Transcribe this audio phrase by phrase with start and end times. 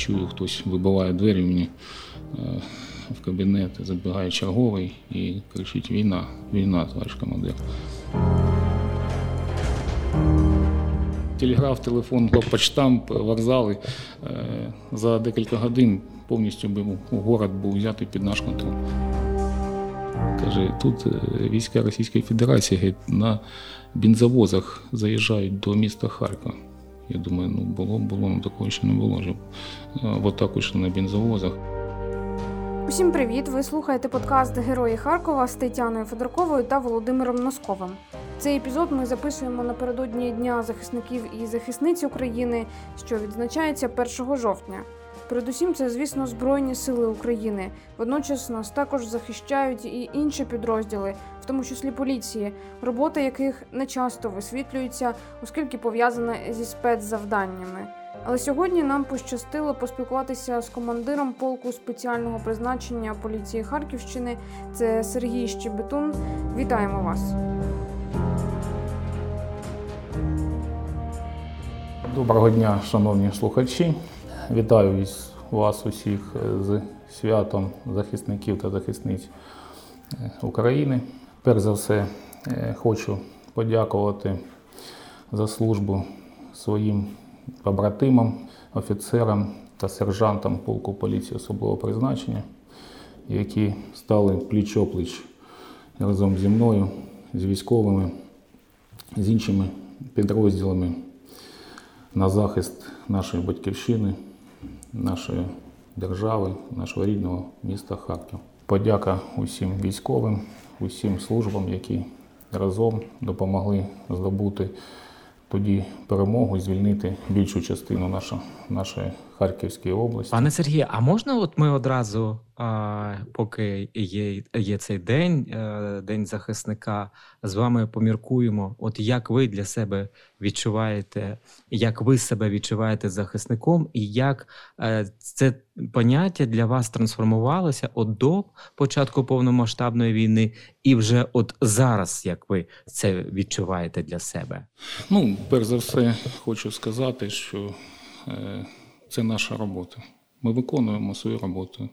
[0.00, 1.68] чую, хтось вибиває двері мені
[3.10, 7.54] в кабінет, забігає черговий і кричить Війна, війна, товариш командир.
[11.38, 13.76] Телеграф, телефон, почтамп, вокзали.
[14.92, 18.74] За декілька годин повністю город був взятий під наш контроль.
[20.44, 21.06] Каже, тут
[21.40, 23.38] війська Російської Федерації на
[23.94, 26.54] бензовозах заїжджають до міста Харкова.
[27.10, 29.22] Я думаю, ну було, було, ну такого ще не було.
[29.22, 29.36] Щоб
[30.02, 31.52] в атаку йшли на бензовозах.
[32.88, 33.48] Усім привіт!
[33.48, 37.90] Ви слухаєте подкаст Герої Харкова з Тетяною Федорковою та Володимиром Носковим.
[38.38, 42.66] Цей епізод ми записуємо напередодні Дня захисників і захисниць України,
[43.06, 44.78] що відзначається 1 жовтня.
[45.30, 47.70] Передусім, це, звісно, Збройні Сили України.
[47.98, 54.30] Водночас нас також захищають і інші підрозділи, в тому числі поліції, робота яких не часто
[54.30, 57.86] висвітлюється, оскільки пов'язана зі спецзавданнями.
[58.24, 64.36] Але сьогодні нам пощастило поспілкуватися з командиром полку спеціального призначення поліції Харківщини.
[64.74, 66.14] Це Сергій Щебетун.
[66.56, 67.20] Вітаємо вас.
[72.14, 73.94] Доброго дня, шановні слухачі.
[74.54, 75.06] Вітаю
[75.50, 79.28] вас усіх з святом захисників та захисниць
[80.42, 81.00] України.
[81.42, 82.06] Перш за все,
[82.74, 83.18] хочу
[83.54, 84.38] подякувати
[85.32, 86.02] за службу
[86.54, 87.06] своїм
[87.62, 88.38] побратимам,
[88.74, 92.42] офіцерам та сержантам полку поліції особливого призначення,
[93.28, 95.20] які стали пліч-опліч
[95.98, 96.88] разом зі мною,
[97.34, 98.10] з військовими,
[99.16, 99.64] з іншими
[100.14, 100.94] підрозділами
[102.14, 104.14] на захист нашої батьківщини,
[104.92, 105.46] нашої
[105.96, 108.38] держави, нашого рідного міста Харків.
[108.66, 110.40] Подяка усім військовим,
[110.80, 112.04] усім службам, які
[112.52, 114.70] разом допомогли здобути
[115.48, 120.30] тоді перемогу і звільнити більшу частину нашої, нашої Харківської області.
[120.30, 126.26] Пане Сергію, а можна, от ми одразу, а, поки є є цей день, е, день
[126.26, 127.10] захисника,
[127.42, 130.08] з вами поміркуємо, от як ви для себе
[130.40, 131.38] відчуваєте,
[131.70, 134.48] як ви себе відчуваєте захисником, і як
[134.80, 135.54] е, це
[135.92, 140.52] поняття для вас трансформувалося от до початку повномасштабної війни,
[140.82, 144.66] і вже от зараз, як ви це відчуваєте для себе?
[145.10, 146.14] Ну, перш за все,
[146.44, 147.74] хочу сказати, що.
[149.10, 150.02] Це наша робота.
[150.42, 151.88] Ми виконуємо свою роботу.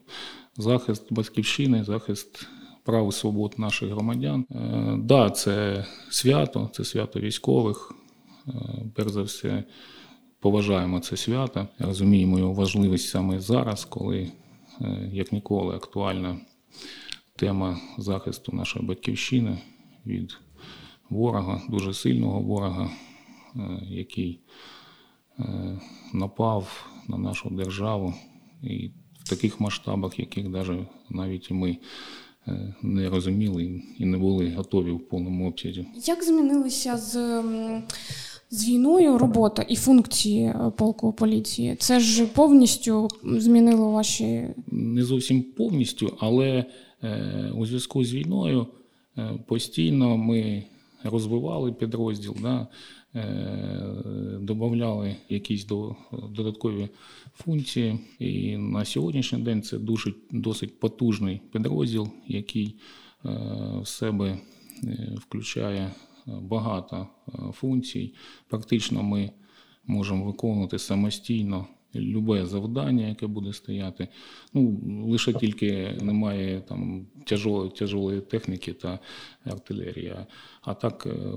[0.57, 2.47] Захист батьківщини, захист
[2.83, 4.43] прав і свобод наших громадян.
[4.43, 7.95] Так, е, да, це свято, це свято військових.
[8.47, 8.51] Е,
[8.95, 9.63] перш за все,
[10.39, 14.31] поважаємо це свято, розуміємо його важливість саме зараз, коли,
[14.81, 16.37] е, як ніколи, актуальна
[17.35, 19.57] тема захисту нашої батьківщини
[20.05, 20.37] від
[21.09, 22.89] ворога, дуже сильного ворога,
[23.81, 24.39] який
[26.13, 28.13] напав на нашу державу
[28.63, 28.91] і
[29.23, 31.77] в таких масштабах, яких навіть навіть ми
[32.47, 35.85] е, не розуміли і не були готові в повному обсязі.
[36.05, 37.43] Як змінилися з
[38.49, 41.75] з війною робота і функції е, полку поліції?
[41.75, 46.65] Це ж повністю змінило ваші не зовсім повністю, але
[47.03, 48.67] е, у зв'язку з війною
[49.47, 50.63] постійно ми
[51.03, 52.35] розвивали підрозділ.
[52.41, 52.67] Да?
[53.15, 55.65] Е, додавали якісь
[56.29, 56.89] додаткові
[57.33, 57.99] функції.
[58.19, 62.75] І на сьогоднішній день це дуже досить потужний підрозділ, який
[63.25, 63.29] е,
[63.81, 64.37] в себе
[64.83, 65.91] е, включає
[66.25, 67.07] багато
[67.53, 68.13] функцій.
[68.49, 69.31] Практично ми
[69.85, 71.67] можемо виконувати самостійно
[71.99, 74.07] любе завдання, яке буде стояти.
[74.53, 78.99] Ну, Лише тільки немає там тяжолої, тяжолої техніки та
[79.45, 80.15] артилерії.
[80.61, 81.31] А так е,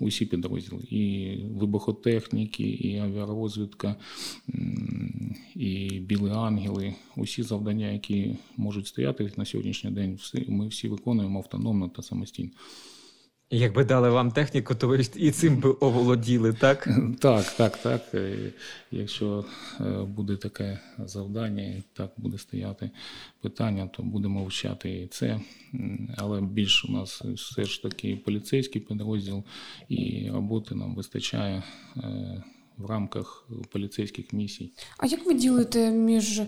[0.00, 0.82] усі підрозділи.
[0.90, 3.96] І вибухотехніки, і авіарозвідка,
[5.54, 11.88] і білі ангели, усі завдання, які можуть стояти на сьогоднішній день, ми всі виконуємо автономно
[11.88, 12.50] та самостійно.
[13.54, 16.88] Якби дали вам техніку, то ви і цим би оволоділи, так?
[17.20, 18.02] Так, так, так.
[18.14, 18.52] Е,
[18.90, 19.44] якщо
[19.80, 22.90] е, буде таке завдання, і так буде стояти
[23.40, 25.40] питання, то будемо вчати і це.
[26.16, 29.44] Але більш у нас все ж таки поліцейський підрозділ,
[29.88, 31.62] і роботи нам вистачає
[31.96, 32.42] е,
[32.78, 34.72] в рамках поліцейських місій.
[34.98, 36.42] А як ви ділите між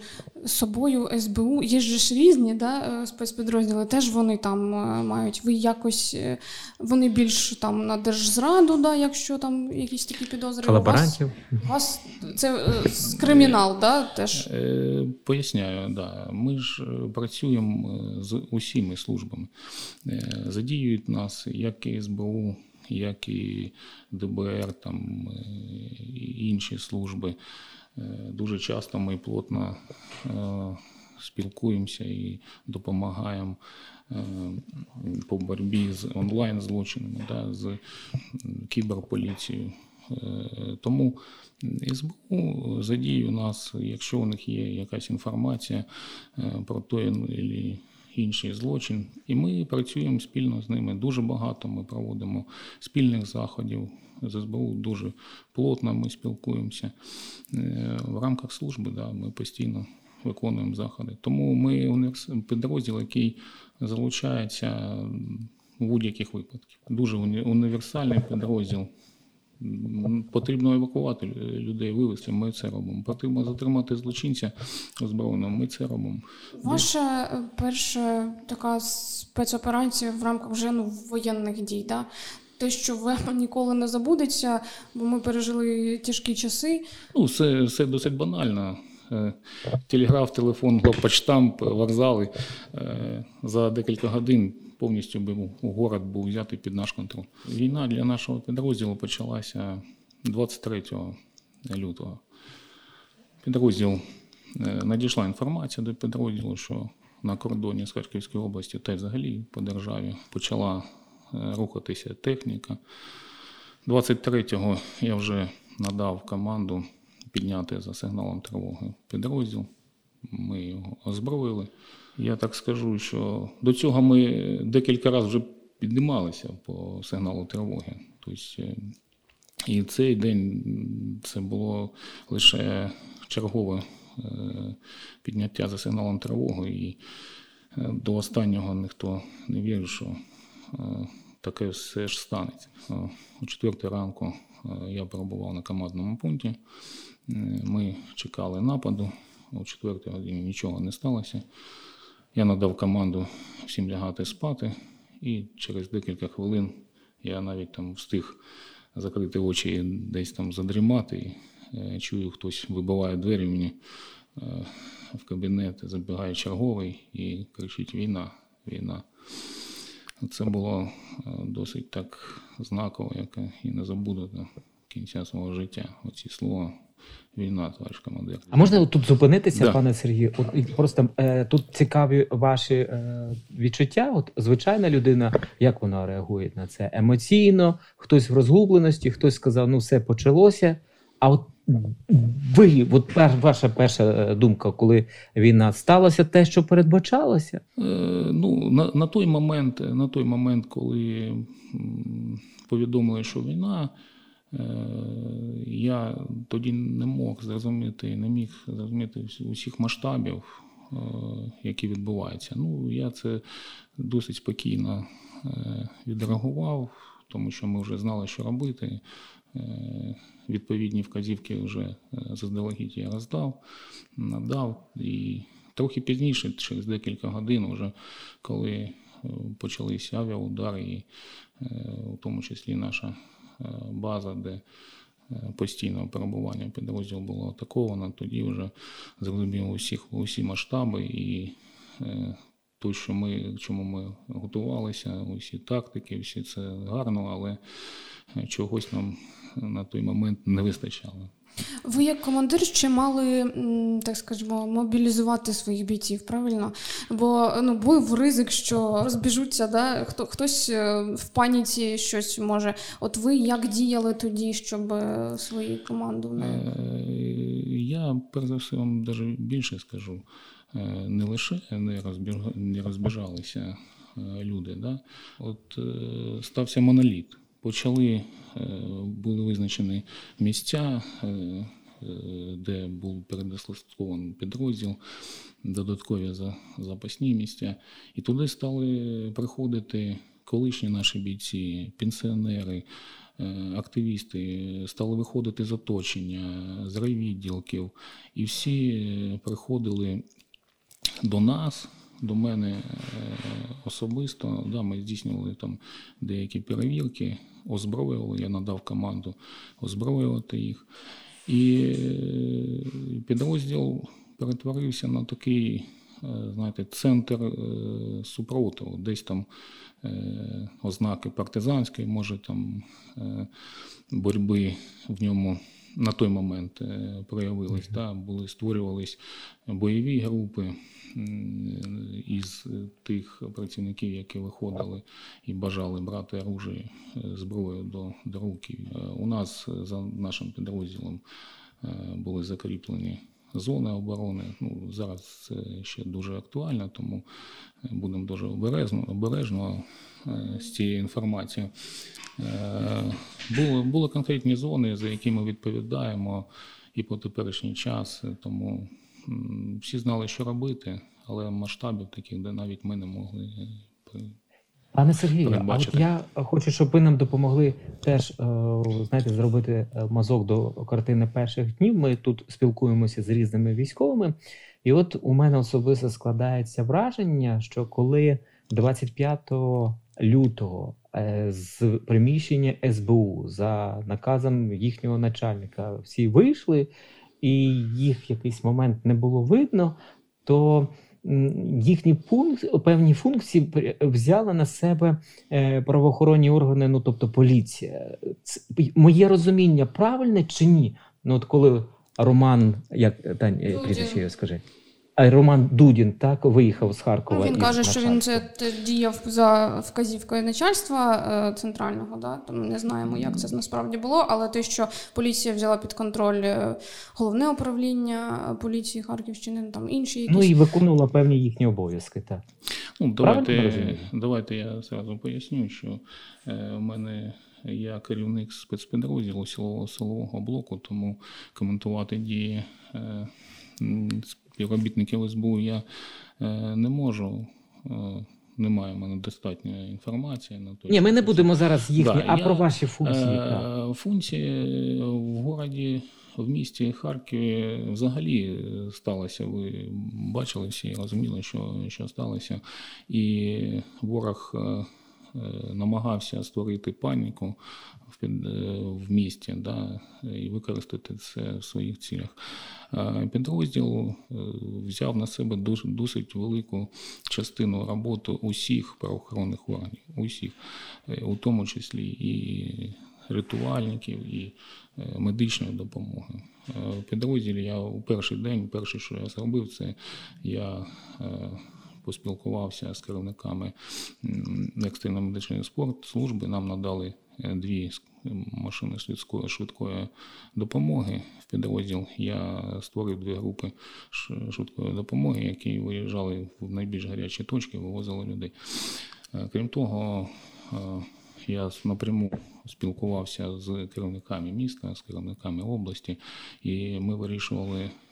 [0.46, 1.62] собою СБУ?
[1.62, 5.44] Є ж різні да, е, спецпідрозділи, теж вони там е, мають.
[5.44, 6.38] Ви якось е,
[6.78, 10.66] вони більш там на держзраду, да, якщо там якісь такі підозри.
[10.66, 11.30] Колаборантів.
[11.52, 12.72] У вас, у вас це
[13.20, 14.50] кримінал, да, теж?
[15.24, 16.28] Поясняю, да.
[16.32, 16.84] Ми ж
[17.14, 19.48] працюємо з усіма службами.
[20.46, 22.56] Задіюють нас як і СБУ
[22.88, 23.72] як і
[24.10, 25.28] ДБР, там
[26.14, 27.34] і інші служби.
[28.30, 29.76] Дуже часто ми плотно
[31.20, 33.56] спілкуємося і допомагаємо
[35.28, 37.78] по боротьбі з онлайн злочинами, да, з
[38.68, 39.72] кіберполіцією.
[40.80, 41.18] Тому
[41.92, 45.84] СБУ задіє нас, якщо у них є якась інформація
[46.66, 47.78] про той або
[48.18, 50.94] інший злочин, і ми працюємо спільно з ними.
[50.94, 52.44] Дуже багато ми проводимо
[52.80, 53.88] спільних заходів
[54.22, 54.74] з СБУ.
[54.74, 55.12] Дуже
[55.52, 56.92] плотно ми спілкуємося
[57.54, 58.90] е, в рамках служби.
[58.90, 59.86] Да, Ми постійно
[60.24, 61.16] виконуємо заходи.
[61.20, 62.12] Тому ми
[62.48, 63.36] підрозділ, який
[63.80, 64.96] залучається
[65.78, 66.78] в будь-яких випадках.
[66.90, 68.86] Дуже універсальний підрозділ.
[70.32, 71.26] Потрібно евакувати
[71.58, 72.32] людей, вивезти.
[72.32, 73.02] Ми це робимо.
[73.06, 74.52] Потрібно затримати злочинця
[75.02, 75.50] озброєного.
[75.50, 76.20] Ми це робимо.
[76.62, 81.84] Ваша е, перша така спецоперація в рамках вже ну, воєнних дій.
[81.88, 82.04] Да?
[82.58, 84.60] Те, що вам ніколи не забудеться,
[84.94, 86.84] бо ми пережили тяжкі часи.
[87.14, 88.76] Ну, все, все досить банально.
[89.12, 89.32] Е,
[89.86, 92.28] телеграф, телефон, почтамп, вокзали
[92.74, 97.24] е, за декілька годин повністю город був взятий під наш контроль.
[97.48, 99.82] Війна для нашого підрозділу почалася
[100.24, 100.82] 23
[101.76, 102.18] лютого.
[103.44, 104.00] Підрозділ е,
[104.84, 106.88] надійшла інформація до підрозділу, що
[107.22, 110.82] на кордоні з Харківської області та й взагалі по державі почала
[111.32, 112.76] рухатися техніка.
[113.86, 115.48] 23-го я вже
[115.78, 116.84] надав команду
[117.34, 119.64] підняти за сигналом тривоги підрозділ.
[120.30, 121.68] Ми його озброїли.
[122.18, 125.40] Я так скажу, що до цього ми декілька разів вже
[125.78, 127.96] піднімалися по сигналу тривоги.
[128.20, 128.76] Тобто, е,
[129.66, 131.90] і цей день це було
[132.30, 132.90] лише
[133.28, 133.82] чергове
[134.18, 134.24] е,
[135.22, 136.70] підняття за сигналом тривоги.
[136.70, 136.98] І
[137.78, 140.16] е, до останнього ніхто не вірив, що
[141.40, 142.68] таке все ж станеться.
[142.90, 144.32] О 4 ранку
[144.88, 146.54] я перебував на командному пункті.
[147.28, 149.12] Ми чекали нападу.
[149.52, 151.42] О 4 годині нічого не сталося.
[152.34, 153.26] Я надав команду
[153.66, 154.72] всім лягати спати,
[155.20, 156.72] і через декілька хвилин
[157.22, 158.36] я навіть там встиг
[158.96, 161.34] закрити очі і десь там задрімати.
[161.72, 163.72] І, е, чую, хтось вибиває двері мені
[164.36, 164.66] е,
[165.14, 168.30] в кабінет, забігає черговий і кричить Війна,
[168.66, 169.02] війна.
[170.30, 170.88] Це було
[171.26, 174.46] е, досить так знаково, яке і не забуду до
[174.88, 175.94] кінця свого життя.
[176.04, 176.72] Оці слова
[177.38, 178.38] війна, товариш командир.
[178.50, 179.72] А можна тут зупинитися, да.
[179.72, 180.32] пане Сергію?
[180.38, 184.12] От просто е, тут цікаві ваші е, відчуття.
[184.16, 189.78] От звичайна людина, як вона реагує на це емоційно, хтось в розгубленості, хтось сказав, ну
[189.78, 190.76] все почалося.
[191.20, 191.40] А от
[192.56, 195.04] ви, от ваша перша е, думка, коли
[195.36, 197.60] війна сталося, те, що передбачалося?
[197.78, 197.82] Е,
[198.32, 201.32] ну на на той момент, на той момент, коли
[202.68, 203.88] повідомили, що війна.
[204.58, 204.64] Е,
[205.66, 206.16] я
[206.48, 210.62] тоді не мог зрозуміти, не міг зрозуміти усіх масштабів,
[210.92, 210.96] е,
[211.62, 212.54] які відбуваються.
[212.56, 213.40] Ну, я це
[213.98, 215.06] досить спокійно
[215.44, 216.90] е, відреагував,
[217.28, 219.00] тому що ми вже знали, що робити.
[220.48, 223.62] Відповідні вказівки вже заздалегідь я роздав,
[224.16, 224.90] надав.
[224.96, 225.42] І
[225.74, 227.92] трохи пізніше, через декілька годин, вже
[228.42, 228.90] коли
[229.58, 231.04] почалися авіаудари, і
[232.14, 233.16] в тому числі наша
[233.90, 234.60] база, де
[235.30, 238.70] е, постійного перебування підрозділ було атаковано, тоді вже
[239.20, 241.52] зрозуміло усіх усі масштаби і
[242.00, 242.36] е,
[242.78, 247.58] то, що ми чому ми готувалися, усі тактики, всі це гарно, але
[248.48, 249.16] чогось нам
[249.56, 251.28] на той момент не вистачало.
[251.84, 253.52] Ви як командир ще мали,
[254.04, 256.72] так скажімо, мобілізувати своїх бійців, правильно?
[257.10, 260.04] Бо ну, був ризик, що розбіжуться, да?
[260.04, 262.74] Хто, хтось е, в паніці щось може.
[263.00, 266.46] От ви як діяли тоді, щоб е, свою команду не.
[266.46, 267.04] Е,
[267.78, 270.22] я перш за все вам навіть більше скажу.
[271.06, 272.34] Не лише не, розбіж...
[272.54, 273.76] не розбіжалися
[274.42, 274.74] люди.
[274.74, 275.00] Да?
[275.38, 275.78] От
[276.42, 278.24] стався моноліт почали,
[278.56, 278.60] е,
[279.04, 280.02] були визначені
[280.38, 281.66] місця, е, е,
[282.58, 284.94] де був передислокований підрозділ,
[285.64, 286.32] додаткові
[286.78, 287.76] запасні місця.
[288.14, 292.82] І туди стали приходити колишні наші бійці, пенсіонери.
[293.76, 297.90] Активісти стали виходити з оточення, з райвідділків,
[298.34, 300.22] і всі приходили
[301.22, 301.88] до нас,
[302.24, 302.82] до мене
[303.84, 304.64] особисто.
[304.72, 305.78] Да, Ми здійснювали там
[306.20, 307.38] деякі перевірки
[307.68, 309.34] озброювали, я надав команду
[309.80, 310.86] озброювати їх.
[311.48, 314.02] І е, підрозділ
[314.38, 315.84] перетворився на такий,
[316.22, 319.46] е, знаєте, центр е, супротиву, десь там
[320.82, 322.82] ознаки партизанської, може там
[324.10, 324.74] боротьби
[325.08, 325.58] в ньому
[325.96, 326.82] на той момент
[327.28, 327.88] проявились.
[327.88, 327.92] Mm-hmm.
[327.92, 329.18] Да, були створювались
[329.66, 330.74] бойові групи
[332.26, 332.66] із
[333.02, 335.02] тих працівників, які виходили
[335.46, 338.78] і бажали брати оружие, зброю до, до руки.
[339.16, 341.20] У нас за нашим підрозділом
[342.14, 343.20] були закріплені
[343.54, 344.44] зони оборони.
[344.60, 347.22] Ну, Зараз це ще дуже актуально, тому
[347.90, 349.82] будемо дуже обережно обережно
[350.26, 351.72] е, з цією інформацією.
[352.40, 353.14] Е,
[353.56, 356.44] були, були конкретні зони, за які ми відповідаємо
[356.94, 358.88] і по теперішній час, тому
[359.82, 363.50] всі знали, що робити, але масштабів таких, де навіть ми не могли.
[364.94, 367.74] Пане Сергію, а от я хочу, щоб ви нам допомогли
[368.04, 368.34] теж е,
[369.08, 371.98] знаєте, зробити е, мазок до картини перших днів.
[371.98, 374.34] Ми тут спілкуємося з різними військовими,
[374.84, 378.38] і от у мене особисто складається враження, що коли
[378.70, 379.40] 25
[380.20, 386.88] лютого е, з приміщення СБУ за наказом їхнього начальника всі вийшли,
[387.40, 387.50] і
[387.96, 389.96] їх якийсь момент не було видно,
[390.44, 390.88] то
[391.80, 395.16] їхні пункт, певні функції взяли на себе
[395.52, 398.18] е, правоохоронні органи, ну тобто поліція.
[398.42, 398.60] Це,
[398.94, 400.96] моє розуміння правильне чи ні?
[401.24, 401.84] Ну от коли
[402.18, 404.60] Роман, як Тань, е, прізвище скажи.
[405.16, 407.40] А Роман Дудін так виїхав з Харкова.
[407.40, 408.50] Ну, він каже, що він це
[408.86, 411.14] діяв за вказівкою начальства
[411.50, 412.36] е, центрального, да?
[412.36, 414.26] тому не знаємо, як це насправді було.
[414.28, 416.76] Але те, що поліція взяла під контроль е,
[417.14, 420.36] головне управління поліції Харківщини, там інші якісь...
[420.36, 422.20] ну і виконувала певні їхні обов'язки.
[422.20, 422.40] так.
[423.00, 426.00] Ну, Давайте давайте я зразу поясню, що
[426.46, 427.32] е, в мене.
[427.66, 431.20] Я керівник спецпідрозділу силового силового блоку, тому
[431.54, 433.28] коментувати дії е,
[434.54, 435.82] співробітників СБУ я
[436.40, 437.46] е, не можу.
[437.86, 440.88] Е, немає в мене достатньої інформації на то.
[440.88, 443.36] Ні, ми не будемо зараз їхні, да, а я, про ваші функції.
[443.36, 446.02] Е, функції в городі,
[446.36, 448.58] в місті Харкові взагалі
[448.92, 449.46] сталося.
[449.46, 452.60] Ви бачили всі, розуміли, що що сталося.
[453.08, 453.60] І
[454.02, 454.54] ворог
[455.72, 457.54] намагався створити паніку
[458.08, 458.26] в
[458.82, 462.36] в місті да, і використати це в своїх цілях.
[463.32, 464.14] Підрозділ е,
[464.86, 466.88] взяв на себе дуже досить велику
[467.30, 470.52] частину роботи усіх правоохоронних органів, усіх,
[471.08, 472.94] е, у тому числі і
[473.28, 474.52] рятувальників, і
[474.98, 476.42] е, медичної допомоги.
[476.68, 479.94] В підрозділі я у перший день, перше, що я зробив, це
[480.42, 480.86] я
[482.04, 483.72] поспілкувався з керівниками
[484.84, 486.46] екстреної медичної спорт служби.
[486.48, 487.90] Нам надали дві
[488.52, 490.08] машини швидкої швидкої
[490.54, 492.06] допомоги в підрозділ.
[492.16, 493.72] Я створив дві групи
[494.50, 498.52] швидкої допомоги, які виїжджали в найбільш гарячі точки, вивозили людей.
[499.34, 500.28] Е, крім того,
[500.72, 500.76] е,
[501.46, 502.30] я напряму
[502.66, 506.18] спілкувався з керівниками міста, з керівниками області,
[506.62, 508.03] і ми вирішували Е,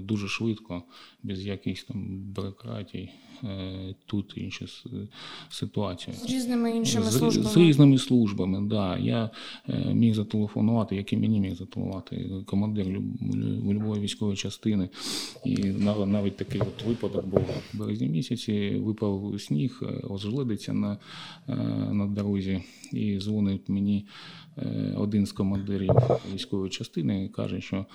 [0.00, 0.82] дуже швидко,
[1.22, 3.10] без якихось там бюрократій,
[3.44, 4.66] е, тут інші
[5.50, 6.16] ситуації.
[6.16, 7.48] З різними іншими службами.
[7.48, 8.98] З, з різними службами, да.
[8.98, 9.30] Я
[9.68, 12.86] е, міг зателефонувати, як і мені міг зателефонувати командир
[13.68, 14.88] любої військової частини.
[15.44, 15.56] І
[16.06, 17.42] навіть такий от випадок був
[17.74, 20.98] в березні місяці, випав сніг, ожеледиться на,
[21.92, 24.06] на дорозі і дзвонить мені
[24.96, 25.90] один з командирів
[26.34, 27.86] військової частини каже, що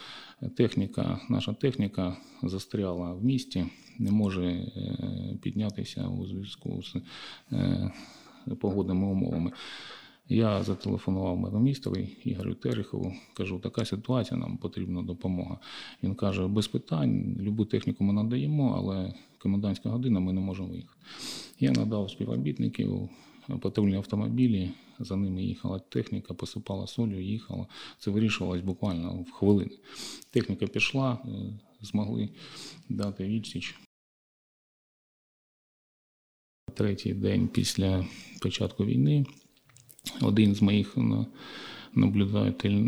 [0.58, 3.66] техніка, наша техніка застряла в місті,
[4.00, 4.68] не може е,
[5.42, 6.96] піднятися у зв'язку з
[7.52, 7.92] е,
[8.60, 9.52] погодними умовами.
[10.30, 15.58] Я зателефонував меромістрові Ігорю Терехову, кажу, така ситуація, нам потрібна допомога.
[16.04, 21.00] Він каже, без питань, любу техніку ми надаємо, але комендантська година ми не можемо виїхати.
[21.60, 23.10] Я надав співробітників
[23.62, 27.68] патрульні автомобілі, за ними їхала техніка, посипала солью, їхала.
[28.00, 29.78] Це вирішувалось буквально в хвилини.
[30.32, 31.30] Техніка пішла, е,
[31.82, 32.30] змогли
[32.90, 33.80] дати відсіч.
[36.74, 38.06] Третій день після
[38.42, 39.26] початку війни
[40.22, 40.98] один з моїх
[41.96, 42.86] наблюдателів,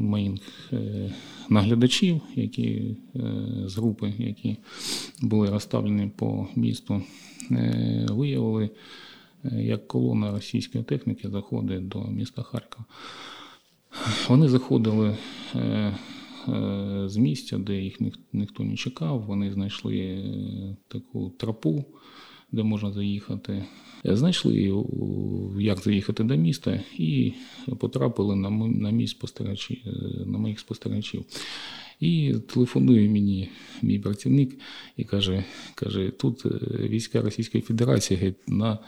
[0.00, 0.40] моїх
[0.72, 1.14] е,
[1.48, 3.20] наглядачів, які е,
[3.66, 4.56] з групи, які
[5.20, 7.02] були розставлені по місту,
[8.08, 8.70] виявили
[9.44, 12.84] як колона російської техніки заходить до міста Харкова.
[14.28, 15.16] Вони заходили
[15.54, 15.94] е, е,
[17.06, 17.98] з місця, де їх
[18.32, 19.22] ніхто не чекав.
[19.22, 21.84] Вони знайшли е, таку тропу,
[22.52, 23.64] де можна заїхати.
[24.04, 24.84] Знайшли,
[25.58, 27.32] як заїхати до міста, і
[27.78, 29.82] потрапили на на, мій спостерігачі,
[30.26, 31.24] на моїх спостерігачів.
[32.00, 33.48] І телефонує мені
[33.82, 34.58] мій працівник
[34.96, 36.44] і каже: каже, тут
[36.80, 38.78] війська Російської Федерації на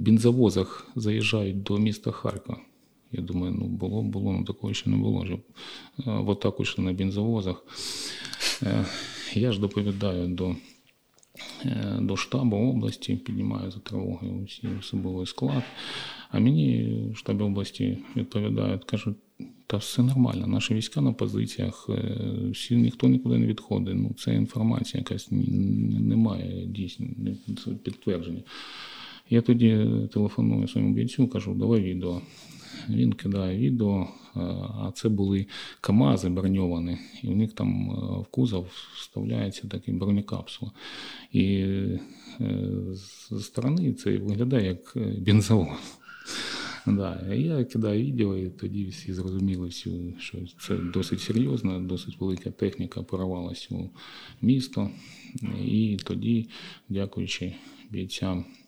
[0.00, 2.60] бензовозах заїжджають до міста Харкова.
[3.12, 5.26] Я думаю, ну було, було, ну такого ще не було.
[5.26, 5.40] Щоб
[5.96, 7.64] в атаку йшли на бензовозах.
[9.34, 10.56] Я ж доповідаю до
[12.00, 15.62] до штабу області, піднімаю за тривогою усі особовий склад.
[16.30, 19.16] А мені в штабі області відповідають, кажуть,
[19.66, 21.88] та все нормально, наші війська на позиціях,
[22.50, 23.94] всі ніхто нікуди не відходить.
[23.96, 27.06] Ну, Це інформація якась немає дійсно
[27.82, 28.42] підтвердження.
[29.30, 32.22] Я тоді телефоную своєму бійцю, кажу, давай відео.
[32.88, 35.46] Він кидає відео, а це були
[35.80, 37.90] Камази броньовані, і в них там
[38.22, 40.72] в кузов вставляється такий бронекапсула.
[41.32, 42.00] І е,
[42.90, 45.68] з сторони це виглядає як е, бензовоз.
[46.86, 49.90] Да, Я кидаю відео, і тоді всі зрозуміли, що
[50.60, 53.90] це досить серйозно, досить велика техніка порвалася у
[54.40, 54.90] місто.
[55.64, 56.48] І тоді,
[56.88, 57.54] дякуючи
[57.90, 58.59] бійцям е,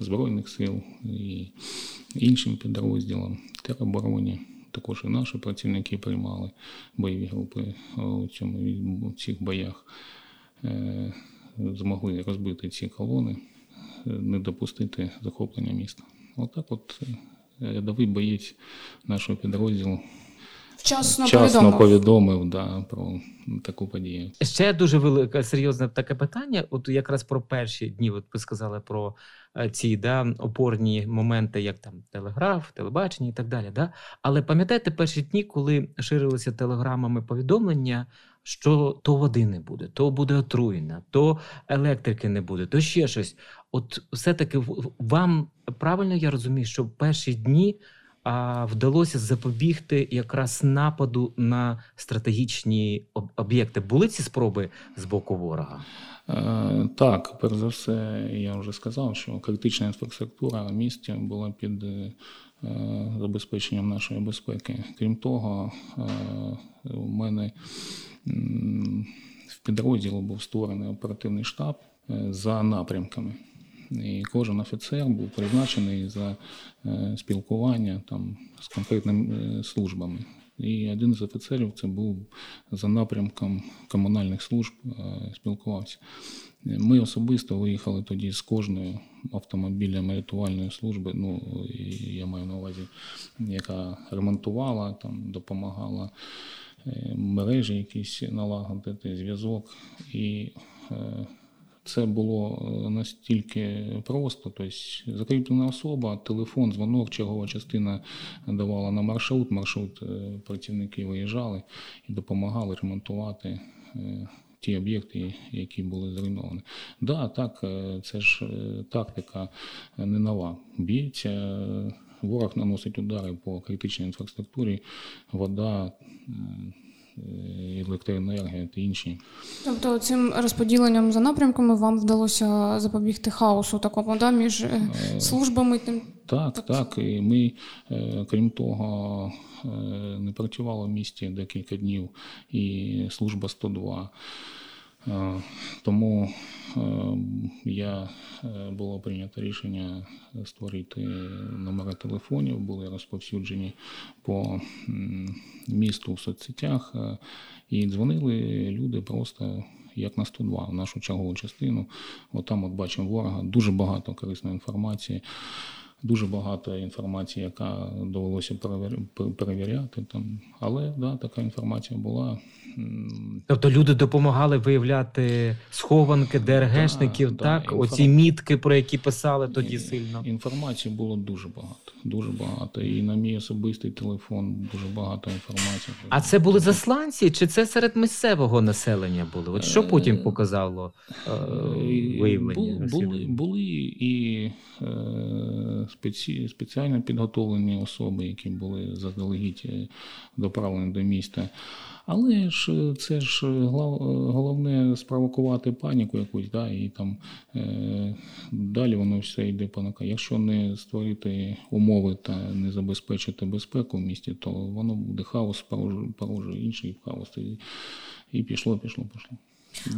[0.00, 1.46] Збройних сил і
[2.14, 6.50] іншим підрозділам теробороні, також і наші працівники приймали
[6.96, 8.58] бойові групи у цьому
[9.08, 9.86] у цих боях,
[10.64, 11.12] е,
[11.58, 13.36] змогли розбити ці колони,
[14.06, 16.02] е, не допустити захоплення міста.
[16.36, 17.08] Отак, от, от
[17.60, 18.54] рядовий боєць
[19.06, 20.00] нашого підрозділу
[20.78, 23.20] Вчасно, Вчасно повідомив, повідомив да, про
[23.64, 24.30] таку подію.
[24.42, 26.64] Ще дуже велике серйозне таке питання.
[26.70, 29.14] От якраз про перші дні, от ви сказали про
[29.56, 33.70] е, ці да, опорні моменти, як там телеграф, телебачення і так далі.
[33.74, 33.92] Да?
[34.22, 38.06] Але пам'ятаєте перші дні, коли ширилися телеграмами повідомлення,
[38.42, 43.36] що то води не буде, то буде отруєна, то електрики не буде, то ще щось.
[43.72, 44.62] От все-таки
[44.98, 47.80] вам правильно я розумію, що в перші дні
[48.64, 53.06] вдалося запобігти якраз нападу на стратегічні
[53.36, 53.80] об'єкти.
[53.80, 55.84] Були ці спроби з боку ворога?
[56.28, 61.84] Е, так, перш за все, я вже сказав, що критична інфраструктура в місті була під
[61.84, 62.12] е,
[63.18, 64.84] забезпеченням нашої безпеки.
[64.98, 66.02] Крім того, е,
[66.90, 67.52] у мене
[69.48, 71.76] в підрозділу був створений оперативний штаб
[72.30, 73.34] за напрямками.
[73.90, 76.36] І кожен офіцер був призначений за
[76.86, 80.18] е, спілкування там з конкретними е, службами.
[80.58, 82.26] І один з офіцерів це був
[82.72, 85.98] за напрямком комунальних служб, е, спілкувався.
[86.64, 88.98] Ми особисто виїхали тоді з кожною
[89.32, 91.12] автомобілем рятувальної служби.
[91.14, 91.42] Ну
[92.00, 92.80] я маю на увазі,
[93.38, 96.10] яка ремонтувала, там допомагала
[97.14, 99.76] мережі якісь налагодити зв'язок.
[100.12, 100.50] І
[101.88, 108.00] це було е, настільки просто, тобто закріплена особа, телефон, дзвонок, чергова частина
[108.46, 109.50] давала на маршрут.
[109.50, 111.62] Маршрут е, працівники виїжджали
[112.08, 113.60] і допомагали ремонтувати
[113.96, 114.28] е,
[114.60, 116.60] ті об'єкти, які були зруйновані.
[117.00, 117.64] Да, так,
[118.04, 118.48] це ж
[118.90, 119.48] тактика
[119.96, 120.56] не нова.
[120.78, 121.60] Б'ється,
[122.22, 124.82] ворог наносить удари по критичній інфраструктурі,
[125.32, 125.92] вода.
[127.26, 129.18] Е, електроенергія та інші.
[129.64, 135.80] Тобто цим розподіленням за напрямками вам вдалося запобігти хаосу такому да, між е, е, службами?
[136.26, 136.66] Так, так.
[136.66, 136.94] так.
[136.98, 137.52] І ми,
[138.30, 139.32] крім того,
[140.18, 142.08] не працювали в місті декілька днів,
[142.50, 144.10] і служба 102.
[145.82, 146.34] Тому
[147.64, 148.08] я
[148.72, 150.06] було прийнято рішення
[150.44, 151.00] створити
[151.52, 153.72] номери телефонів, були розповсюджені
[154.22, 154.60] по
[155.68, 156.94] місту в соцсетях,
[157.70, 159.64] і дзвонили люди просто.
[159.94, 161.86] Як на 102 в нашу чергову частину,
[162.32, 165.22] от там от бачимо ворога, дуже багато корисної інформації.
[166.02, 168.54] Дуже багато інформації, яка довелося
[169.38, 170.04] перевіряти.
[170.12, 170.40] Там.
[170.60, 172.38] Але да, така інформація була.
[173.46, 177.70] Тобто люди допомагали виявляти схованки ДРГшників, да, так?
[177.70, 180.22] Да, Оці мітки, про які писали тоді сильно.
[180.24, 181.92] Інформації було дуже багато.
[182.04, 182.80] Дуже багато.
[182.80, 185.96] І на мій особистий телефон дуже багато інформації.
[186.08, 189.50] А це були засланці, чи це серед місцевого населення були?
[189.50, 190.92] От що потім е, показало
[191.26, 191.30] е,
[192.20, 192.88] виявлення?
[192.92, 193.60] Були, були
[194.00, 194.44] і
[194.82, 199.88] е, спеці, спеціально підготовлені особи, які були заздалегідь е,
[200.36, 201.48] доправлені до міста.
[202.10, 207.16] Але ж е, це ж е, головне спровокувати паніку якусь, да, і там
[207.56, 208.16] е,
[208.52, 210.08] далі воно все йде по наказ.
[210.08, 215.64] Якщо не створити умови та не забезпечити безпеку в місті, то воно буде хаос,
[216.18, 217.36] порожує інший хаос.
[217.36, 217.58] І,
[218.32, 219.36] і пішло, пішло, пішло.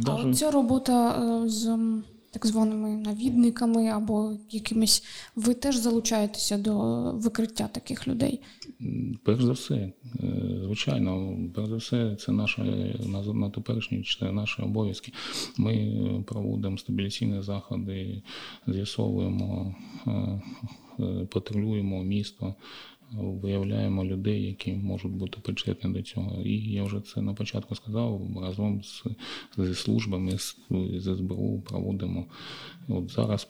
[0.01, 0.29] Даже...
[0.29, 1.79] А ця робота з
[2.31, 5.03] так званими навідниками або якимись.
[5.35, 6.75] Ви теж залучаєтеся до
[7.11, 8.41] викриття таких людей?
[9.23, 9.91] Перш за все, е,
[10.63, 12.61] звичайно, перш за все, це наше
[13.33, 15.11] на, теперішній це наші обов'язки.
[15.57, 18.21] Ми проводимо стабіляційні заходи,
[18.67, 19.75] з'ясовуємо,
[20.07, 20.41] е,
[21.31, 22.55] патрулюємо місто
[23.11, 26.41] виявляємо людей, які можуть бути причетні до цього.
[26.41, 29.03] І я вже це на початку сказав, разом з,
[29.57, 30.57] зі службами з,
[30.95, 32.25] з СБУ проводимо.
[32.87, 33.47] От зараз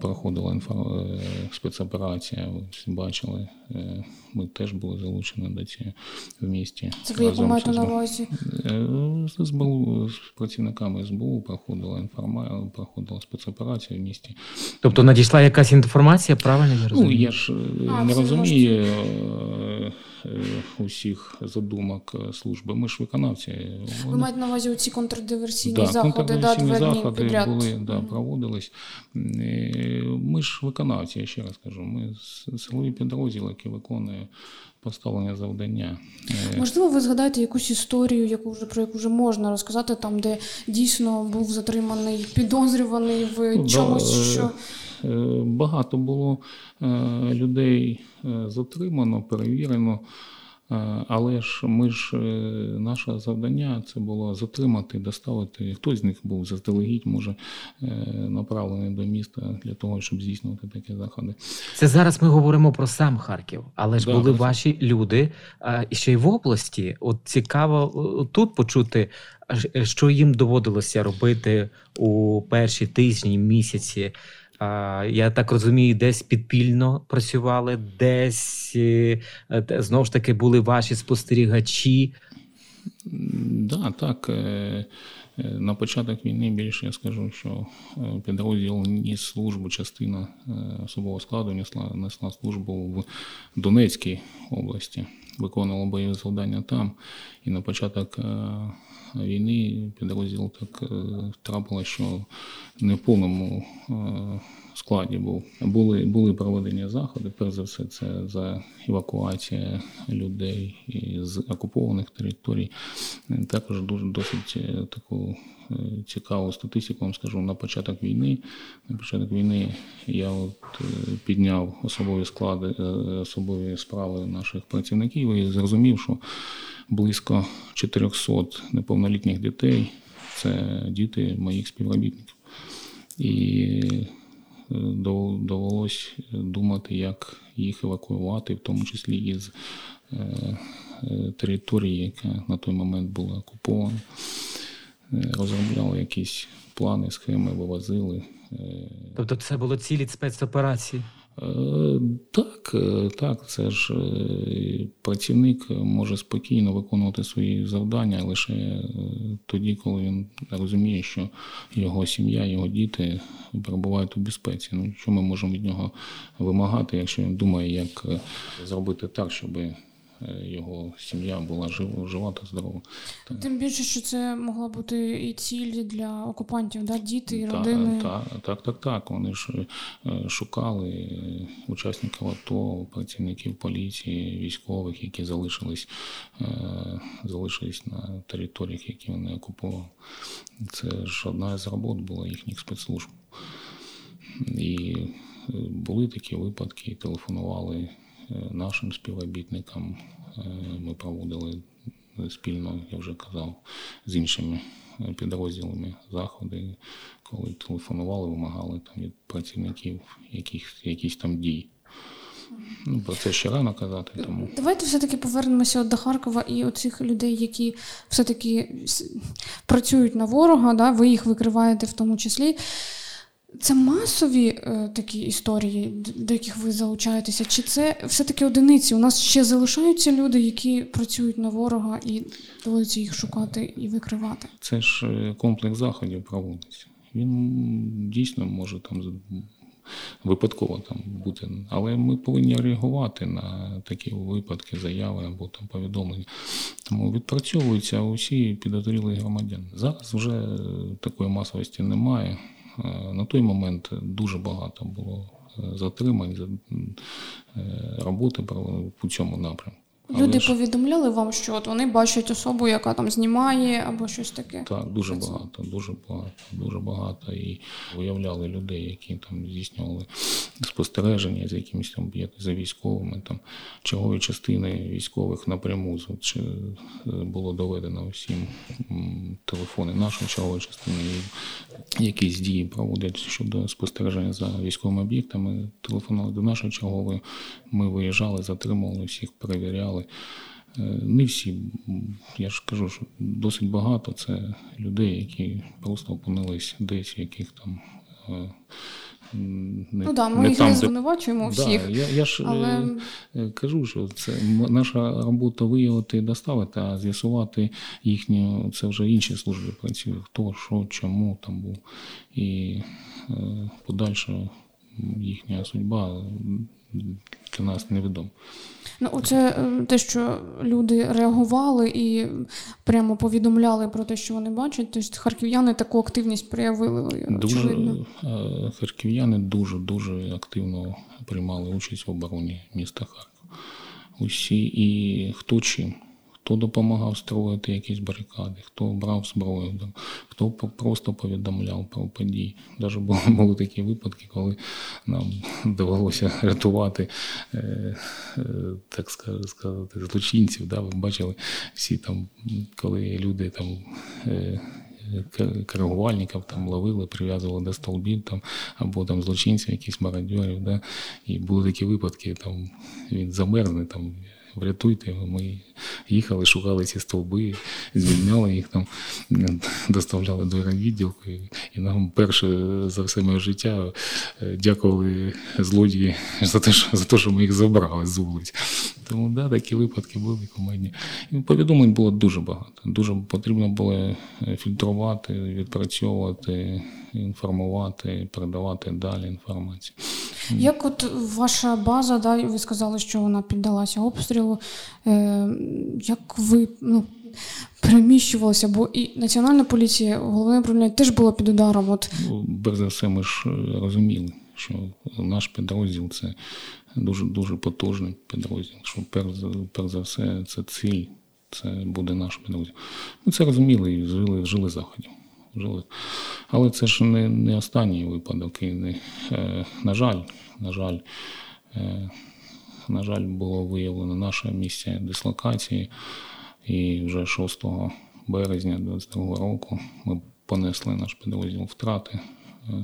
[0.00, 1.20] проходила інфо, е,
[1.52, 3.48] спецоперація, всі бачили.
[3.70, 5.90] Е, ми теж були залучені до цього
[6.40, 6.92] в місті.
[7.02, 8.28] Це ви маєте на увазі?
[8.64, 8.86] Е,
[9.28, 14.36] з СБУ, з працівниками СБУ проходила інформація, проходила спецоперація в місті.
[14.80, 17.18] Тобто надійшла якась інформація, правильно я розумію?
[17.18, 17.52] Ну, я ж
[17.98, 18.86] а, не розумію.
[20.26, 22.74] Е, усіх задумок служби.
[22.74, 23.52] Ми ж виконавці.
[24.06, 27.48] Ви маєте на увазі ці контрдиверсійні да, заходи, контрдиверсійні да, заходи підряд.
[27.48, 28.72] були, да, проводились.
[29.16, 31.82] Е, ми ж виконавці, я ще раз кажу.
[31.82, 32.14] Ми
[32.58, 34.28] силові підрозділи, які виконує
[34.80, 35.98] поставлення завдання.
[36.54, 40.38] Е, Можливо, ви згадаєте якусь історію, яку вже про яку вже можна розказати, там, де
[40.66, 44.50] дійсно був затриманий підозрюваний в ну, чомусь, да, що.
[45.04, 45.08] Е,
[45.46, 46.38] багато було
[46.82, 46.86] е,
[47.34, 50.00] людей е, затримано, перевірено.
[51.08, 52.16] Але ж ми ж
[52.78, 55.74] наше завдання це було затримати, доставити.
[55.74, 57.34] Хтось з них був заздалегідь, може
[58.28, 61.34] направлений до міста для того, щоб здійснювати такі заходи.
[61.74, 65.30] Це зараз ми говоримо про сам Харків, але ж да, були ваші люди
[65.90, 66.96] ще й в області.
[67.00, 69.10] От цікаво тут почути,
[69.82, 74.12] що їм доводилося робити у перші тижні місяці.
[75.10, 79.20] Я так розумію, десь підпільно працювали, десь е,
[79.70, 82.14] знову ж таки були ваші спостерігачі.
[83.04, 84.28] Да, так.
[84.28, 84.84] Е,
[85.38, 87.66] е, на початок війни більше я скажу, що
[88.26, 90.28] підрозділ ніс службу, частина
[90.84, 93.04] особового складу несла, несла службу в
[93.60, 94.20] Донецькій
[94.50, 95.06] області,
[95.38, 96.92] виконувала бойові завдання там.
[97.44, 98.18] І на початок
[99.16, 100.90] війни підрозділ так
[101.42, 102.24] трапило, що
[102.80, 103.64] не в повному
[104.74, 105.44] складі був.
[105.60, 107.30] Були були проведені заходи.
[107.38, 110.76] Перш за все, це за евакуація людей
[111.22, 112.70] з окупованих територій.
[113.48, 115.61] Також дуже досить е, таку е,
[116.06, 118.38] цікаву статистику вам скажу на початок війни.
[118.88, 119.74] На початок війни
[120.06, 120.84] я от е,
[121.24, 122.66] підняв особові склади,
[123.22, 126.18] особові справи наших працівників і зрозумів, що
[126.88, 128.32] близько 400
[128.72, 129.90] неповнолітніх дітей
[130.36, 132.36] це діти моїх співробітників.
[133.18, 133.82] І
[135.38, 139.52] довелось думати, як їх евакуювати, в тому числі із
[140.12, 140.16] е,
[141.02, 144.00] е, території, яка на той момент була окупована.
[145.12, 148.22] Е, розробляли якісь плани, схеми, вивозили.
[149.16, 151.02] Тобто це було цілі спецоперації?
[151.42, 158.82] Е, так, е, так, це ж е, працівник може спокійно виконувати свої завдання лише
[159.46, 161.28] тоді, коли він розуміє, що
[161.74, 163.20] його сім'я, його діти
[163.64, 164.68] перебувають у безпеці.
[164.72, 165.90] Ну, Що ми можемо від нього
[166.38, 168.06] вимагати, якщо він думає, як
[168.64, 169.76] зробити так, щоб Е,
[170.42, 172.80] його сім'я була жива, жива та здорова.
[173.42, 176.98] Тим більше, що це могла бути і ціль для окупантів, да?
[176.98, 178.00] діти і родини.
[178.02, 179.10] Так, так, так, так.
[179.10, 179.66] Вони ж
[180.06, 181.08] е, шукали
[181.68, 185.88] учасників АТО, працівників поліції, військових, які залишились
[186.40, 186.46] е,
[187.24, 189.84] залишились на територіях, які вони окупували.
[190.72, 193.08] Це ж одна з робот була їхніх спецслужб.
[194.46, 194.96] І
[195.70, 197.88] були такі випадки, телефонували
[198.50, 199.96] нашим співробітникам.
[200.38, 200.40] Е,
[200.80, 201.62] ми проводили
[202.30, 203.54] спільно, я вже казав,
[204.06, 204.60] з іншими
[205.16, 206.76] підрозділами заходи,
[207.22, 210.00] коли телефонували, вимагали там від працівників
[210.32, 211.66] яких, якісь там дій.
[212.86, 214.22] Ну, Про це ще рано казати.
[214.24, 217.74] Тому давайте все-таки повернемося до Харкова і оцих людей, які
[218.08, 218.74] все-таки
[219.66, 222.56] працюють на ворога, да, ви їх викриваєте в тому числі.
[223.60, 227.44] Це масові е, такі історії, до яких ви залучаєтеся?
[227.44, 228.94] Чи це все-таки одиниці?
[228.94, 232.22] У нас ще залишаються люди, які працюють на ворога і
[232.64, 234.48] доводиться їх шукати і викривати?
[234.60, 236.86] Це ж е, комплекс заходів проводиться.
[237.14, 239.02] Він дійсно може там
[240.24, 246.24] випадково там бути, але ми повинні реагувати на такі випадки, заяви або там повідомлення.
[246.88, 249.64] Тому відпрацьовуються усі підозрілі громадяни.
[249.74, 250.48] Зараз вже
[251.00, 252.38] такої масовості немає.
[252.78, 256.58] Е, на той момент дуже багато було е, затримань,
[257.56, 257.60] е,
[257.98, 258.42] роботи
[259.00, 259.81] по цьому напрямку.
[260.18, 260.48] Люди ж...
[260.48, 264.64] повідомляли вам, що от вони бачать особу, яка там знімає або щось таке.
[264.68, 267.32] Так, дуже багато, дуже багато, дуже багато.
[267.32, 267.60] І
[267.96, 270.06] виявляли людей, які там здійснювали
[270.62, 273.40] спостереження з якимись там за військовими, там
[273.82, 276.44] чергові частини військових напряму чи е,
[277.06, 278.46] було доведено всім
[279.44, 280.96] телефони нашої чергової частини,
[281.98, 285.68] якісь дії проводять щодо спостереження за військовими об'єктами.
[285.80, 287.20] Телефонували до нашої чергової.
[287.72, 290.04] Ми виїжджали, затримували всіх, перевіряли.
[290.78, 291.58] Е, не всі,
[292.38, 297.80] я ж кажу, що досить багато це людей, які просто опинились десь, яких там.
[298.28, 298.50] Е,
[299.34, 301.86] не, ну да, ми не їх там, не звинувачуємо всіх.
[301.86, 302.88] Да, я я ж але...
[303.34, 304.32] Е, кажу, що це
[304.68, 307.70] наша робота виявити і доставити, а з'ясувати
[308.04, 311.78] їхню, це вже інші служби працюють, хто, що, чому там був.
[312.34, 312.78] І
[313.86, 314.48] подальша
[315.16, 316.24] їхня судьба
[317.58, 318.28] для нас невідомо.
[319.00, 322.26] Ну, оце е, те, що люди реагували і
[322.84, 324.90] прямо повідомляли про те, що вони бачать.
[324.92, 327.26] Тобто харків'яни таку активність проявили.
[327.30, 328.06] Дуже очевидно.
[328.24, 333.58] Е, харків'яни дуже дуже активно приймали участь в обороні міста Харкова.
[334.20, 335.94] Усі і хто чим
[336.44, 339.80] хто допомагав строїти якісь барикади, хто брав зброю,
[340.28, 342.56] хто просто повідомляв про події.
[342.78, 344.56] Навіть були, були такі випадки, коли
[345.06, 345.32] нам
[345.64, 347.08] довелося рятувати,
[347.54, 347.96] е,
[348.38, 348.44] е,
[348.88, 350.66] так сказати, злочинців.
[350.66, 350.80] Да?
[350.80, 351.34] Ви бачили
[351.74, 352.28] всі там,
[352.76, 353.78] коли люди там.
[354.26, 354.60] Е,
[355.66, 358.42] Коригувальників там ловили, прив'язували до столбів там,
[358.76, 360.60] або там злочинців, якісь мародьорів.
[360.60, 360.80] Да?
[361.26, 362.70] І були такі випадки, там
[363.12, 364.14] він замерзне, там
[364.56, 365.14] врятуйте.
[365.26, 365.60] Ми
[366.08, 367.54] їхали, шукали ці стовби,
[367.94, 368.86] звільняли їх там,
[369.88, 371.30] доставляли до відділку.
[371.74, 373.92] І нам перше за все моє життя
[374.42, 378.54] е, дякували злодії за те, що за те, що ми їх забрали з вулиць.
[379.08, 380.92] Тому да, такі випадки були комедні.
[381.30, 382.82] І повідомлень було дуже багато.
[382.84, 386.82] Дуже потрібно було е, фільтрувати, відпрацьовувати,
[387.14, 389.96] інформувати, передавати далі інформацію.
[390.50, 394.58] Як от ваша база, да, ви сказали, що вона піддалася обстрілу.
[395.06, 395.48] Е,
[396.02, 397.04] Як ви ну,
[397.80, 398.68] переміщувалися?
[398.68, 401.90] Бо і Національна поліція, головне управління теж було під ударом.
[401.90, 402.10] От.
[402.28, 404.74] Ну, Без за все, ми ж е, розуміли, що
[405.18, 406.34] наш підрозділ це
[406.96, 408.78] дуже дуже потужний підрозділ.
[408.82, 409.26] Що перш
[409.72, 411.04] перш за все, це ціль,
[411.50, 412.74] це буде наш підрозділ.
[413.26, 415.10] Ми це розуміли і жили, жили заходів
[415.56, 415.82] жили.
[416.48, 418.62] Але це ж не не останній випадок.
[418.62, 418.94] І не,
[419.32, 420.20] е, На жаль,
[420.60, 420.98] на жаль,
[421.76, 422.10] е,
[422.88, 425.90] на жаль, було виявлено наше місце дислокації.
[426.66, 427.90] І вже 6
[428.28, 432.20] березня 2022 року ми понесли наш підрозділ втрати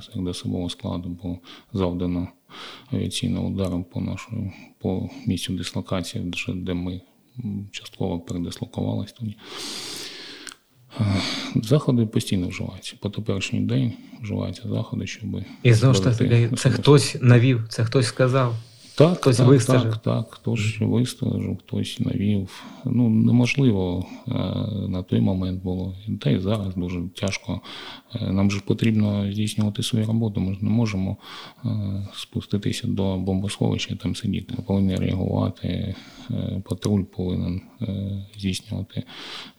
[0.03, 1.39] серед особового складу, було
[1.73, 2.29] завдано
[2.93, 7.01] авіаційним ударом по нашому по місцю дислокації, де ми
[7.71, 9.37] частково передислокувалися тоді.
[11.55, 12.95] Заходи постійно вживаються.
[13.01, 15.31] По теперішній день вживаються заходи, щоб.
[15.63, 18.57] І знову ж таки, це хтось навів, це хтось сказав.
[18.99, 19.93] Так, хтось так, вистежив.
[19.93, 22.65] так, так, хтось вистежив, хтось навів.
[22.85, 24.33] Ну, неможливо е,
[24.89, 25.95] на той момент було.
[26.21, 27.61] Та й зараз дуже тяжко.
[28.15, 30.41] Е, нам же потрібно здійснювати свою роботу.
[30.41, 31.17] Ми ж не можемо
[31.65, 31.69] е,
[32.15, 34.55] спуститися до бомбосховища і там сидіти.
[34.59, 35.95] Ми повинні реагувати.
[36.65, 37.61] Патруль повинен
[38.37, 39.03] здійснювати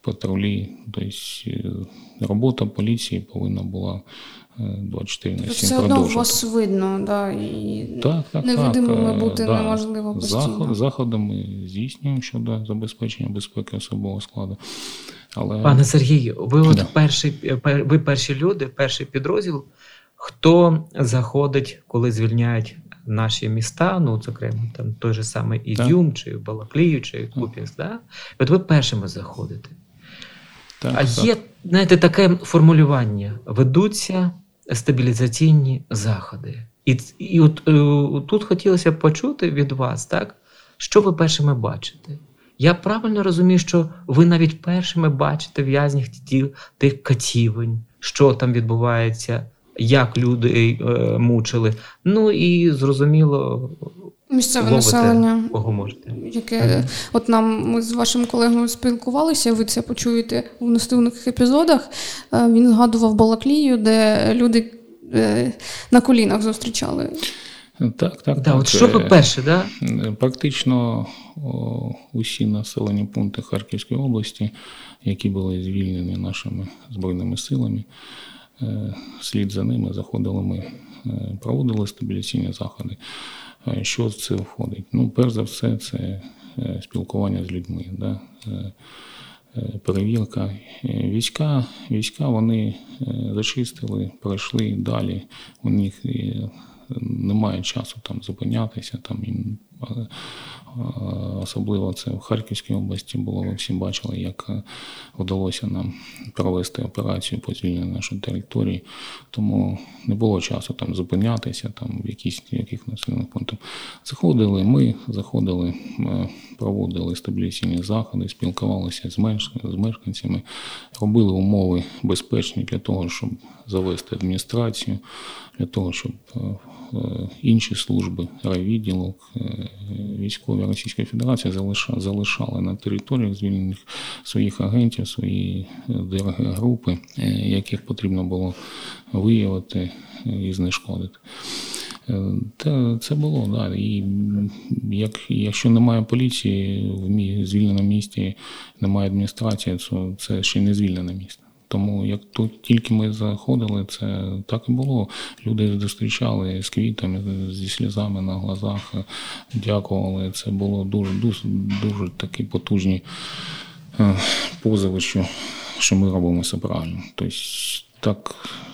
[0.02, 0.70] патрулі.
[0.94, 1.88] Тобто
[2.20, 4.02] робота поліції повинна була
[4.60, 9.62] 24 на 7 Все одно вас видно, да, і так, так, невидимими так, бути да.
[9.62, 10.42] неможливо постійно.
[10.42, 14.58] Заход, заходами здійснюємо щодо забезпечення безпеки особового складу.
[15.36, 15.62] Але...
[15.62, 16.88] Пане Сергію, ви от да.
[16.94, 19.66] перший, ви перші люди, перший підрозділ,
[20.16, 27.02] хто заходить, коли звільняють наші міста, ну, зокрема, там той же самий Ідюм, чи Балаклію,
[27.02, 28.00] чи Купінськ, да?
[28.40, 29.70] от ви першими заходите.
[30.82, 31.26] Так, а так.
[31.26, 34.32] є, знаєте, таке формулювання: ведуться
[34.74, 36.60] стабілізаційні заходи.
[36.86, 37.72] І і от е,
[38.28, 40.36] тут хотілося б почути від вас, так,
[40.78, 42.18] що ви першими бачите.
[42.58, 49.46] Я правильно розумію, що ви навіть першими бачите в'язніх тіл тих катівень, що там відбувається,
[49.78, 51.74] як люди е, мучили.
[52.04, 53.70] Ну і зрозуміло.
[54.32, 56.14] Місцеве населення, кого можете.
[56.34, 56.84] яке ага.
[57.14, 61.90] от нам ми з вашим колегою спілкувалися, ви це почуєте в наступних епізодах.
[62.34, 64.74] Е, він згадував Балаклію, де люди
[65.14, 65.54] е,
[65.92, 67.10] на колінах зустрічали.
[67.98, 68.42] Так, так.
[68.42, 69.66] Да, От що ви перше, да?
[70.20, 71.06] Практично
[72.14, 74.52] усі населені пункти Харківської області,
[75.04, 77.84] які були звільнені нашими збройними силами,
[78.62, 80.72] е, слід за ними заходили ми,
[81.42, 82.98] проводили стабіляційні заходи.
[83.82, 84.86] Що в це входить?
[84.92, 86.22] Ну, перш за все, це
[86.82, 87.86] спілкування з людьми.
[87.98, 88.22] Да?
[89.86, 92.76] Перевірка війська, війська вони
[93.34, 95.22] зачистили, пройшли далі.
[95.64, 96.06] У них
[97.02, 98.98] немає часу там зупинятися.
[98.98, 99.58] Там їм
[101.42, 103.44] Особливо це в Харківській області було.
[103.44, 104.64] Ви всі бачили, як е,
[105.20, 105.94] вдалося нам
[106.34, 108.84] провести операцію по звільненню нашої території.
[109.30, 113.60] Тому не було часу там зупинятися, там в якісь яких населених пунктах.
[114.06, 119.18] Заходили, ми заходили, е, проводили стабілізаційні заходи, спілкувалися з
[119.78, 120.42] мешканцями,
[121.02, 123.30] робили умови безпечні для того, щоб
[123.68, 125.00] завести адміністрацію,
[125.60, 126.40] для того, щоб е,
[127.42, 129.32] інші служби райвідділок,
[130.20, 131.54] військові Російської Федерації
[131.98, 133.78] залишали на територіях звільнених
[134.24, 135.94] своїх агентів, свої е,
[136.38, 138.54] групи, е, яких потрібно було
[139.14, 139.92] виявити
[140.26, 141.20] і знешкодити.
[142.10, 143.76] Е, це було, да.
[143.76, 144.04] І
[144.92, 148.36] як, якщо немає поліції в мі, звільненому місті,
[148.82, 151.44] немає адміністрації, то це ще не звільнене місто.
[151.72, 155.08] Тому як тут тільки ми заходили, це так і було.
[155.48, 158.94] Люди зустрічали з квітами, зі сльозами на глазах,
[159.54, 160.32] дякували.
[160.32, 161.48] Це було дуже дуже
[161.84, 163.02] дуже такі потужні
[164.00, 164.16] е,
[164.62, 165.26] позови, що,
[165.80, 167.00] що ми робимо все правильно.
[167.16, 167.36] Тобто
[168.00, 168.69] так е,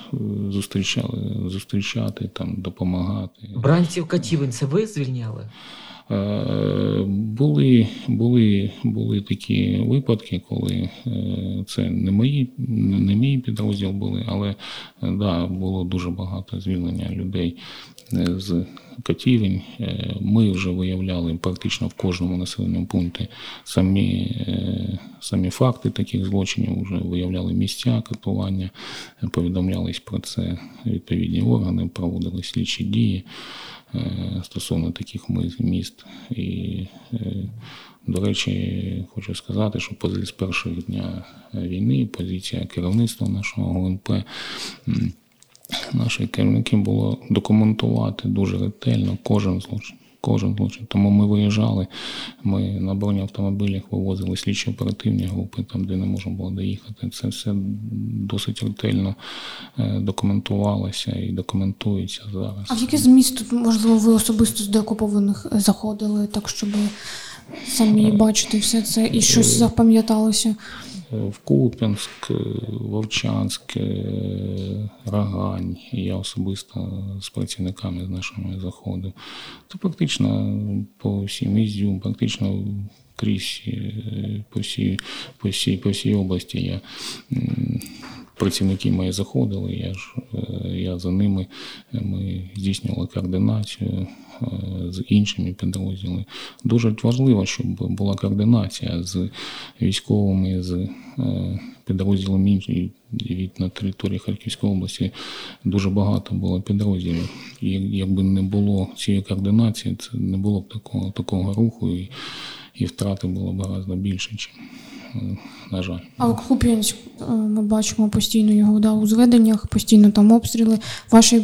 [0.49, 3.49] зустрічали, зустрічати, там, допомагати.
[3.55, 5.49] Бранців Катівень це ви звільняли?
[6.11, 14.25] Е, були були, були такі випадки, коли е, це не мої, не мій підрозділ були,
[14.27, 14.55] але е,
[15.01, 17.57] да, було дуже багато звільнення людей
[18.11, 18.65] з
[19.03, 19.61] Катівень.
[20.21, 23.27] Ми вже виявляли практично в кожному населеному пункті
[23.63, 24.35] самі
[25.21, 28.69] самі факти таких злочинів, вже виявляли місця катування,
[29.31, 33.25] повідомлялись про це відповідні органи, проводили слідчі дії.
[33.95, 36.05] Е, стосовно таких міст.
[36.31, 37.19] І, е,
[38.07, 44.09] до речі, хочу сказати, що з першого дня війни позиція керівництва нашого ГУНП.
[45.93, 50.85] Наші керівники було документувати дуже ретельно кожен злочин кожен злочин.
[50.87, 51.87] Тому ми виїжджали,
[52.43, 57.09] ми на бронеавтомобілях вивозили слідчі оперативні групи, там, де не можна було доїхати.
[57.09, 57.51] Це все
[58.29, 59.15] досить ретельно
[59.79, 62.65] е, документувалося і документується зараз.
[62.67, 66.69] А в яке з міст, можливо, ви особисто з деокупованих заходили, так щоб
[67.67, 70.55] самі бачити все це і щось е, запам'яталося?
[71.11, 72.31] В Куп'янськ,
[72.69, 73.77] Вовчанськ,
[75.05, 75.77] Рогань.
[75.91, 79.13] Я особисто з працівниками з нашими заходив.
[79.71, 80.59] Це практично
[80.97, 82.63] по всім Ізюм, практично
[83.15, 83.61] крізь
[84.49, 84.99] по всій,
[85.37, 86.81] по всій, по всій області я.
[88.35, 90.15] Працівники мої заходили, я ж
[90.65, 91.47] я за ними
[91.91, 94.07] ми здійснювали координацію.
[94.41, 96.25] Е, з іншими підрозділами.
[96.63, 99.29] Дуже важливо, щоб була координація з
[99.81, 100.73] військовими, з
[101.19, 102.61] е, підрозділами.
[103.13, 105.11] Від на території Харківської області
[105.63, 107.29] дуже багато було підрозділів.
[107.61, 112.09] І якби не було цієї координації, це не було б такого такого руху, і
[112.75, 114.59] і втрати було б багато більше, ніж, е,
[115.71, 115.99] на жаль.
[116.17, 116.95] А Куп'янськ,
[117.29, 120.79] ми бачимо постійно його да, у зведеннях, постійно там обстріли.
[121.11, 121.41] Ваші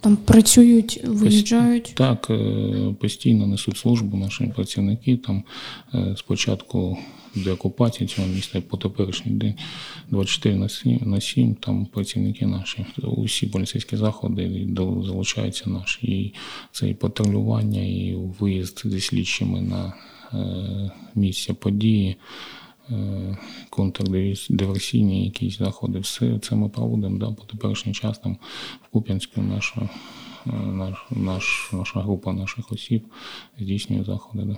[0.00, 1.92] там працюють, виїжджають?
[1.94, 5.16] Так, е, постійно несуть службу наші працівники.
[5.16, 5.42] Там
[5.94, 6.98] е, спочатку
[7.34, 9.54] деокупації цього міста по теперішній день
[10.10, 12.86] 24 на 7, на 7 там працівники наші.
[13.02, 16.06] Усі поліцейські заходи залучаються наші.
[16.06, 16.34] І
[16.72, 19.92] це і патрулювання, і виїзд зі слідчими на
[20.32, 22.16] е, місце події.
[22.90, 23.36] Е,
[23.70, 25.98] контрдиверсійні якісь заходи.
[25.98, 28.36] Все це ми проводимо да, по теперішній час там
[28.82, 29.88] в Куп'янську наша,
[30.46, 33.04] е, наш, наш, наша група наших осіб
[33.58, 34.44] здійснює заходи.
[34.44, 34.56] Да.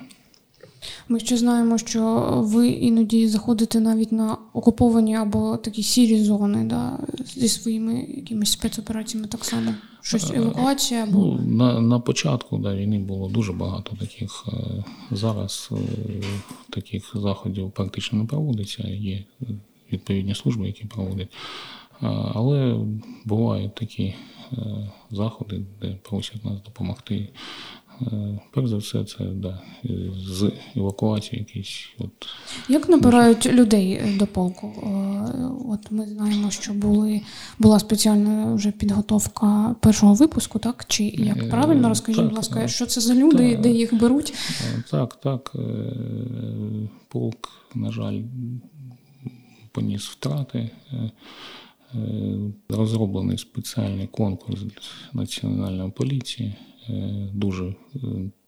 [1.09, 6.99] Ми ще знаємо, що ви іноді заходите навіть на окуповані або такі сірі зони, да,
[7.35, 9.75] зі своїми якимись спецопераціями так само.
[10.03, 14.45] Щось е, евакуація або ну, на на початку да, війни було дуже багато таких.
[14.49, 15.77] Е, зараз е,
[16.71, 18.89] таких заходів практично не проводиться.
[18.89, 19.25] Є
[19.93, 21.29] відповідні служби, які проводять.
[22.35, 22.77] Але
[23.25, 24.15] бувають такі
[25.11, 27.29] заходи, де просять нас допомогти
[28.51, 29.61] перш за все, це да,
[30.29, 31.89] з евакуації якісь.
[31.99, 32.11] От.
[32.69, 34.67] Як набирають людей до полку?
[34.67, 34.89] Е,
[35.69, 37.21] от Ми знаємо, що були,
[37.59, 40.85] була спеціальна вже підготовка першого випуску, так?
[40.89, 44.35] Чи як е, правильно розкажіть, будь ласка, що це за люди, так, де їх беруть?
[44.91, 45.57] Так, так.
[47.09, 48.21] Полк, на жаль,
[49.73, 50.71] поніс втрати.
[52.69, 54.61] Розроблений спеціальний конкурс
[55.13, 56.55] національної поліції.
[56.91, 57.75] Е, дуже е,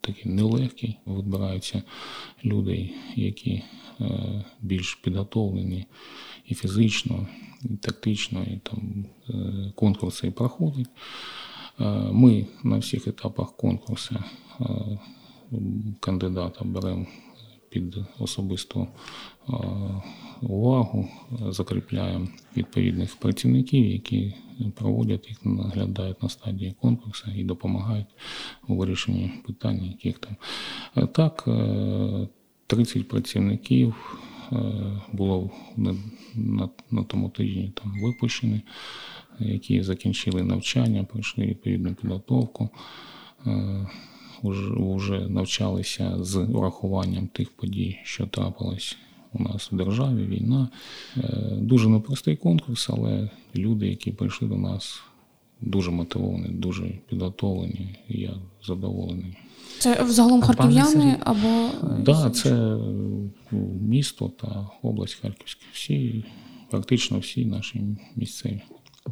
[0.00, 0.98] такий нелегкий.
[1.06, 1.82] Вибираються
[2.44, 3.62] люди, які
[4.60, 5.86] більш підготовлені
[6.46, 7.26] і фізично,
[7.64, 9.04] і тактично, і там
[9.74, 10.88] конкурси проходять.
[12.10, 14.16] Ми на всіх етапах конкурсу
[16.00, 17.06] кандидата беремо
[17.72, 18.88] під особисту
[20.42, 21.08] увагу,
[21.48, 24.34] закріпляємо відповідних працівників, які
[24.74, 28.06] проводять їх, наглядають на стадії конкурсу і допомагають
[28.68, 30.36] у вирішенні питань, яких там.
[31.06, 31.48] Так,
[32.66, 34.18] 30 працівників
[35.12, 35.94] було на,
[36.34, 38.60] на, на тому тижні там випущені,
[39.40, 42.70] які закінчили навчання, пройшли відповідну підготовку
[44.42, 48.96] вже навчалися з урахуванням тих подій, що трапилось
[49.32, 50.68] у нас в державі, війна.
[51.16, 51.20] Е,
[51.56, 55.02] дуже непростий конкурс, але люди, які прийшли до нас,
[55.60, 57.98] дуже мотивовані, дуже підготовлені.
[58.08, 58.34] і Я
[58.66, 59.36] задоволений.
[59.78, 62.78] Це взагалом харків'яни або Так, да, це
[63.80, 65.62] місто та область Харківська.
[65.72, 66.24] Всі,
[66.70, 67.82] практично всі наші
[68.16, 68.60] місцеві.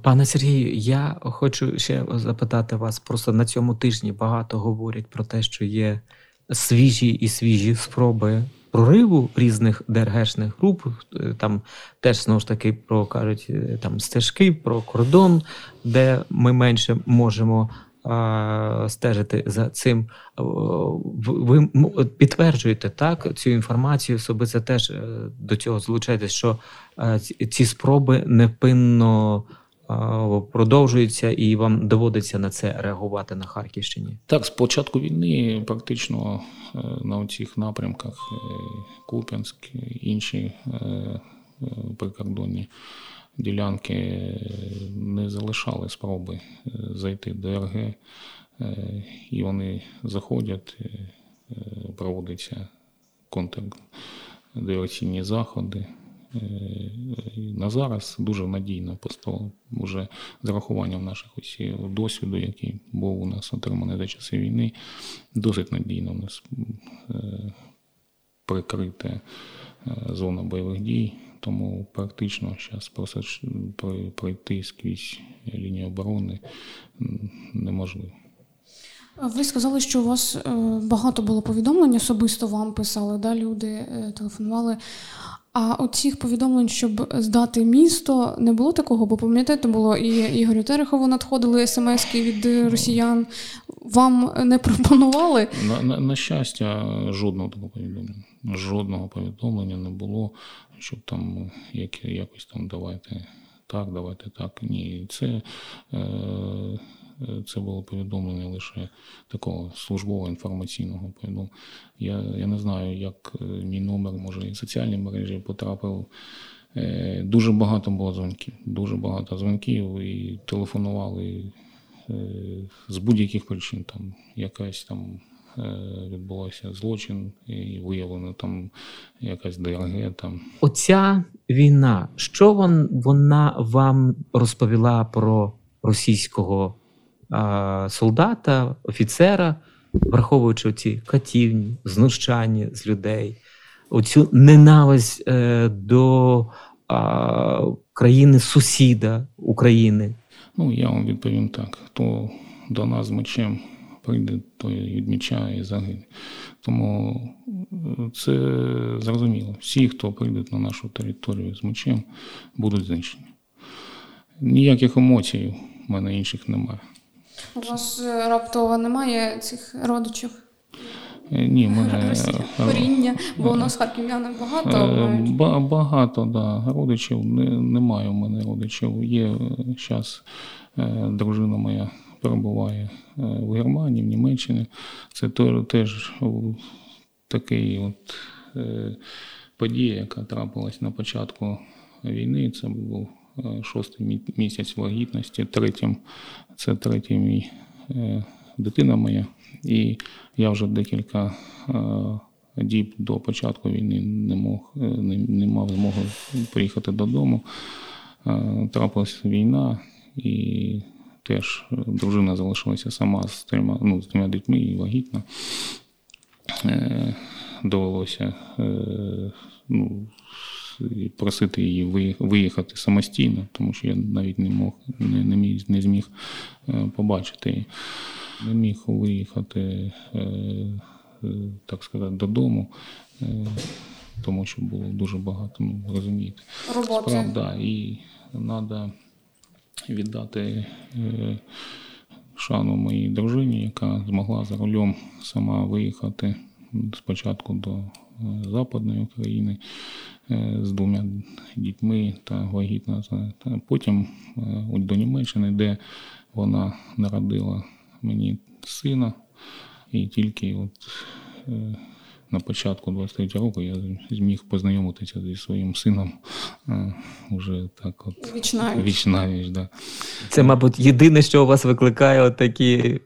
[0.03, 2.99] Пане Сергію, я хочу ще запитати вас.
[2.99, 6.01] Просто на цьому тижні багато говорять про те, що є
[6.53, 10.83] свіжі і свіжі спроби прориву різних ДРГшних груп.
[11.17, 11.63] Е, там
[12.01, 15.43] теж знову ж таки про кажуть е, там стежки, про кордон,
[15.85, 17.71] де ми менше можемо
[18.89, 20.09] стежити за цим.
[21.27, 21.67] Ви
[22.19, 25.03] підтверджуєте так цю інформацію, особисто теж е,
[25.39, 26.59] до цього злучаєтесь, що
[27.51, 29.45] ці спроби невпинно
[30.53, 34.19] продовжується і вам доводиться на це реагувати на Харківщині?
[34.27, 36.41] Так, з початку війни практично
[36.75, 38.37] е, на цих напрямках е,
[39.07, 39.57] Куп'янськ,
[40.01, 41.21] інші е,
[41.97, 42.69] прикордонні
[43.39, 43.95] ділянки
[44.97, 46.41] не залишали спроби
[46.75, 47.95] зайти до РГ,
[49.31, 50.79] і вони заходять,
[51.97, 52.69] проводяться
[53.29, 55.87] контрдиверсійні заходи.
[57.37, 60.09] На зараз дуже надійно просто вже
[60.43, 64.73] з рахуванням наших усі досвіду, який був у нас отриманий за часи війни,
[65.35, 66.43] досить надійно у нас
[67.11, 67.53] е,
[68.47, 69.21] прикрита е,
[70.11, 73.21] зона бойових дій, тому практично зараз просто
[74.15, 75.21] пройти скрізь
[75.55, 76.41] лінію оборони
[77.55, 78.13] неможливо.
[79.17, 80.41] Ви сказали, що у вас е,
[80.83, 84.77] багато було повідомлень, особисто вам писали, да, люди телефонували.
[85.53, 91.07] А оцих повідомлень, щоб здати місто, не було такого, бо пам'ятаєте, було і Ігорю Терехову
[91.07, 93.27] надходили смски від росіян.
[93.69, 95.49] Вам не пропонували?
[95.69, 98.25] На, на, на щастя, жодного такого повідомлення.
[98.45, 100.31] Жодного повідомлення не було,
[100.79, 103.27] щоб там як, якось там давайте
[103.67, 104.63] так, давайте так.
[104.63, 105.43] Ні, це.
[105.93, 106.79] Е,
[107.47, 108.89] це було повідомлення лише
[109.29, 111.51] такого службового інформаційного повідомлення.
[111.99, 116.07] Я я не знаю, як е, мій номер, може, і соціальні мережі потрапив.
[116.77, 121.53] Е, дуже багато було дзвонків, дуже багато дзвонків і телефонували
[122.11, 122.15] е,
[122.89, 123.85] з будь-яких причин.
[123.85, 125.21] Там якась там
[126.11, 128.71] відбувався злочин, і виявлено там
[129.21, 130.15] якась ДРГ.
[130.15, 130.41] Там.
[130.61, 132.53] Оця війна, що
[132.91, 135.53] вона вам розповіла про
[135.83, 136.75] російського
[137.89, 139.57] солдата, офіцера,
[139.93, 143.37] враховуючи ці катівні, знущання з людей,
[143.91, 146.47] оцю ненависть е, до
[147.93, 150.15] країни сусіда України.
[150.57, 152.31] Ну, я вам відповім так: хто
[152.71, 153.61] до нас мечем
[154.03, 156.05] прийде, той відмічає і загине.
[156.61, 157.21] Тому
[157.73, 158.33] е, це
[158.99, 159.57] зрозуміло.
[159.61, 162.03] Всі, хто прийде на нашу територію з мечем,
[162.57, 163.25] будуть знищені.
[164.41, 165.55] Ніяких емоцій
[165.89, 166.79] в мене інших немає.
[167.55, 170.31] У вас е, раптово немає цих родичів?
[171.33, 172.15] Е, ні, мене
[172.57, 174.79] коріння, бо у нас харків'янок багато.
[174.79, 176.73] Е, багато, да.
[176.73, 179.05] Родичів немає у мене родичів.
[179.05, 179.35] Є
[179.89, 180.25] зараз
[181.09, 184.67] дружина моя перебуває в Германії, в Німеччині.
[185.13, 185.29] Це
[185.69, 186.21] теж
[187.29, 188.15] такий от
[189.57, 191.59] подія, яка трапилась на початку
[192.05, 192.51] війни.
[192.51, 193.09] Це був
[193.63, 195.97] шостий місяць вагітності, третім
[196.57, 197.51] це третій мій
[197.91, 198.25] е,
[198.59, 199.27] дитина моя.
[199.65, 199.99] І
[200.37, 201.35] я вже декілька
[201.69, 206.03] е, діб до початку війни не мог, е, не, не мав змоги
[206.53, 207.41] приїхати додому.
[208.73, 209.79] Трапилася війна,
[210.17, 210.83] і
[211.23, 215.23] теж дружина залишилася сама з трьома ну, з трьома дітьми і вагітна.
[217.65, 218.35] Довелося
[219.69, 220.07] ну,
[220.81, 225.83] і просити її виїхати самостійно, тому що я навіть не мог не, не, міг, не
[225.83, 226.11] зміг
[226.69, 227.65] е, побачити.
[228.47, 230.23] Не міг виїхати, е,
[231.67, 232.67] так сказати, додому,
[233.23, 233.47] е,
[234.25, 236.43] тому що було дуже багато, ну, розумієте.
[236.75, 237.11] Роботи.
[237.11, 237.99] Справ, да, і
[238.33, 238.93] треба
[239.89, 241.39] віддати е,
[242.35, 246.35] шану моїй дружині, яка змогла за рулем сама виїхати
[246.97, 247.85] спочатку до
[248.45, 249.59] Западної України
[250.31, 251.05] е, з двома
[251.57, 253.03] дітьми та вагітна.
[253.39, 255.77] та- потім е, до Німеччини, де
[256.35, 257.65] вона народила
[258.03, 259.13] мені сина,
[259.93, 260.71] і тільки от
[261.49, 261.77] е,
[262.31, 263.77] на початку 23 року я
[264.11, 266.13] зміг познайомитися зі своїм сином
[266.69, 266.95] е,
[267.31, 269.07] уже так от Вічнавіч.
[269.07, 269.69] віч да.
[270.29, 273.01] Це, мабуть, єдине, що у вас викликає от такі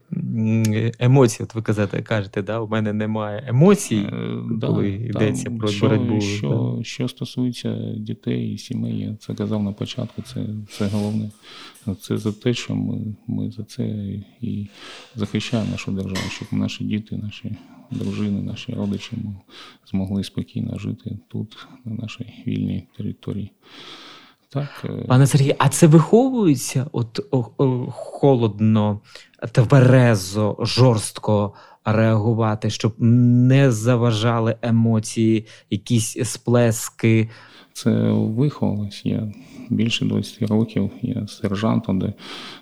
[0.99, 1.45] емоції.
[1.45, 5.69] От ви казати, кажете, да, у мене немає емоцій, Е, да, коли там, йдеться про
[5.69, 6.21] що, боротьбу.
[6.21, 11.31] Що, що стосується дітей і сімей, я це казав на початку, це, це головне.
[12.01, 13.87] Це за те, що ми, ми за це
[14.41, 14.67] і
[15.15, 17.57] захищаємо нашу державу, щоб наші діти, наші
[17.95, 19.37] дружини, наші родичі м-
[19.91, 23.51] змогли спокійно жити тут, на нашій вільній території.
[24.49, 29.01] Так, е, Пане Сергію, а це виховується от о, о, холодно,
[29.53, 31.53] тверезо, жорстко
[31.85, 37.29] реагувати, щоб не заважали емоції, якісь сплески.
[37.73, 39.03] Це виховалось.
[39.05, 39.33] Я
[39.71, 40.91] більше 20 років.
[41.03, 42.13] Я сержанта, де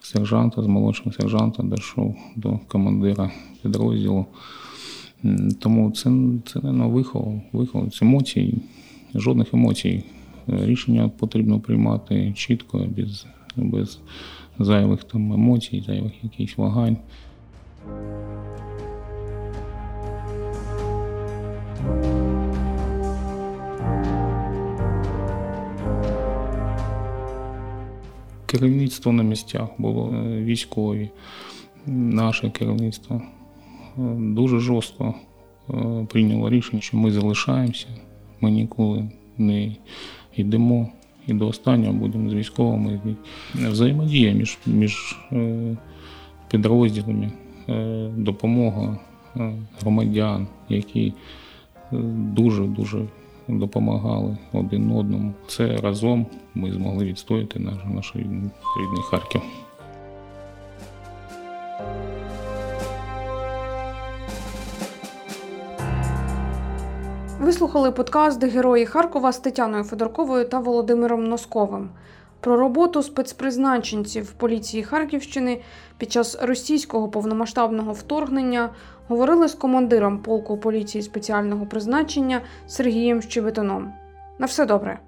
[0.01, 3.31] сержанта, з молодшого сержанта дійшов до командира
[3.63, 4.27] підрозділу.
[5.59, 6.11] Тому це,
[6.47, 7.41] це не виховав.
[7.53, 8.55] Виховав Це емоцій,
[9.15, 10.05] жодних емоцій.
[10.47, 14.01] Рішення потрібно приймати чітко, без, без
[14.59, 16.97] зайвих там емоцій, зайвих якихось вагань.
[28.47, 31.11] Керівництво на місцях було е, військові,
[31.87, 33.23] наше керівництво
[34.19, 35.15] дуже жорстко
[35.71, 37.87] е, прийняло рішення, що ми залишаємося,
[38.41, 39.77] ми ніколи не
[40.37, 40.89] йдемо
[41.27, 43.01] і до останнього будемо з військовими.
[43.55, 45.77] Взаємодія між, між е,
[46.51, 47.33] підрозділами,
[47.69, 48.99] е, допомога
[49.81, 51.13] громадян, які
[51.93, 53.07] дуже-дуже
[53.49, 55.33] допомагали один одному.
[55.47, 59.43] Це разом ми змогли відстояти наш, наш рідний Харків.
[67.43, 71.91] Ви слухали подкаст Герої Харкова з Тетяною Федорковою та Володимиром Носковим
[72.41, 75.61] про роботу спецпризначенців поліції Харківщини
[75.99, 78.71] під час російського повномасштабного вторгнення.
[79.09, 83.93] Говорили з командиром полку поліції спеціального призначення Сергієм Щебетоном.
[84.39, 84.99] На все добре.